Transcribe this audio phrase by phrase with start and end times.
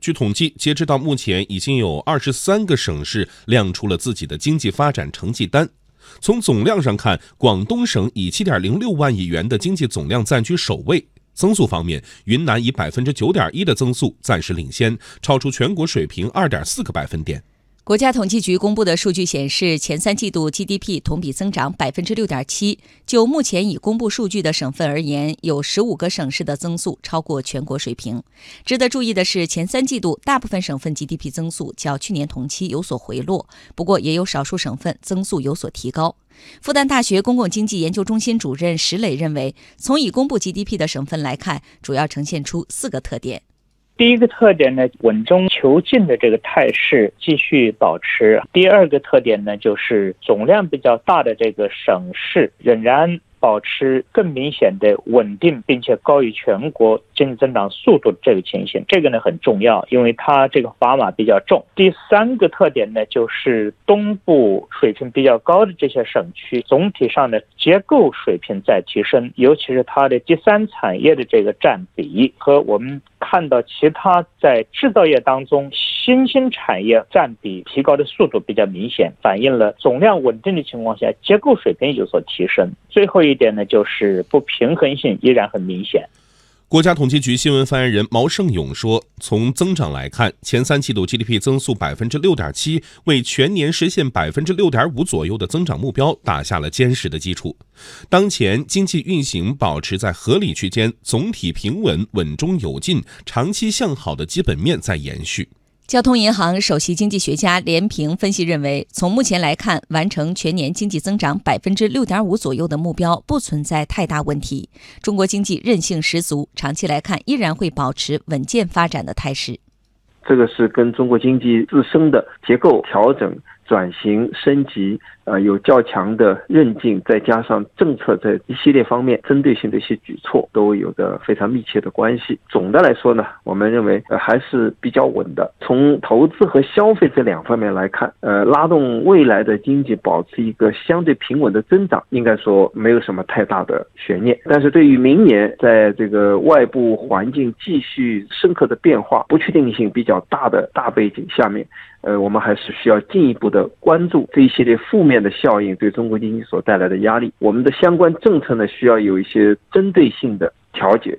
[0.00, 5.68] 据统计，截止到目前，已经有二十三个省市亮出了自己的经济发展成绩单。
[6.20, 11.06] 从总量上看，广东省以七点零六万亿元的经济总量暂居首位。
[11.32, 17.42] 增速方面，云南以百分之九点一的增速暂时领先，超出全国水平二点四个百分点。
[17.90, 22.78] 国家统计局公布的数据显示，前三季度 GDP 同比增长百分之六点七。
[23.04, 28.22] 就目前已公布数据的省份而言，有十五个省市的增速超过全国水平。
[28.64, 36.14] 值得注意的是，前三季度大部分省份 GDP 增速较去年同期有所回落，不过也有少数省份增速有所提高。
[36.62, 43.42] 复旦大学公共经济研究中心主任石磊认为，从已公布 GDP 的省份来看，主要呈现出四个特点。
[44.00, 48.40] 第一个特点呢，稳中求进的这个态势继续保持。
[48.50, 53.20] 第二个特点呢，就是总量比较大的这个省市仍然。
[53.40, 61.64] 保持更明显的稳定，并且高于全国经济增长速度这个情形，这个呢很重要，因为它这个砝码比较重。
[61.74, 73.00] 第三个特点呢，就是东部水平比较高的这些省区，总体上的结构水平在提升，尤其是它的第三产业的这个占比和我们。
[73.22, 75.70] 看到其他在制造业当中
[76.10, 82.68] 新兴产业占比提高的速度比较明显，反映了总量稳定的情况下，结构水平有所提升。
[82.88, 86.08] 最后一点呢，就是不平衡性依然很明显。
[86.66, 97.56] 国家统计局新闻发言人毛盛勇说：“从增长来看，前三季度 GDP 增速百分之六点七，为全年实现百分之六点五左右的增长目标打下了坚实的基础。
[98.08, 105.48] 当前经济运行保持在合理区间，总体平稳、稳中有进，长期向好的基本面在延续。”
[105.90, 114.68] 交通银行首席经济学家连平分析认为，从目前来看，完成全年经济增长百分之六点五左右的目标不存在太大问题。
[115.02, 119.58] 中国经济韧性十足，长期来看依然会保持稳健发展的态势。
[120.24, 123.36] 这个是跟中国经济自身的结构调整。
[123.70, 132.36] 转型升级，呃，有较强的韧劲，再加上政策在一系列方面针对性的一些举措，都有着非常密切的关系。
[132.48, 135.48] 总的来说呢，我们认为呃还是比较稳的。
[135.60, 144.36] 从投资和消费这两方面来看，呃，拉动未来的经济保持一个相对平稳的增长，应该说没有什么太大的悬念。
[144.46, 151.64] 但是对于明年，在这个外部环境继续深刻的变化、不确定性比较大的大背景下面。
[152.02, 157.32] 呃，我们还是需要进一步的关注这一系列负面的效应对中国经济所带来的压力。
[157.38, 161.18] 我们的相关政策呢，需要有一些针对性的调节。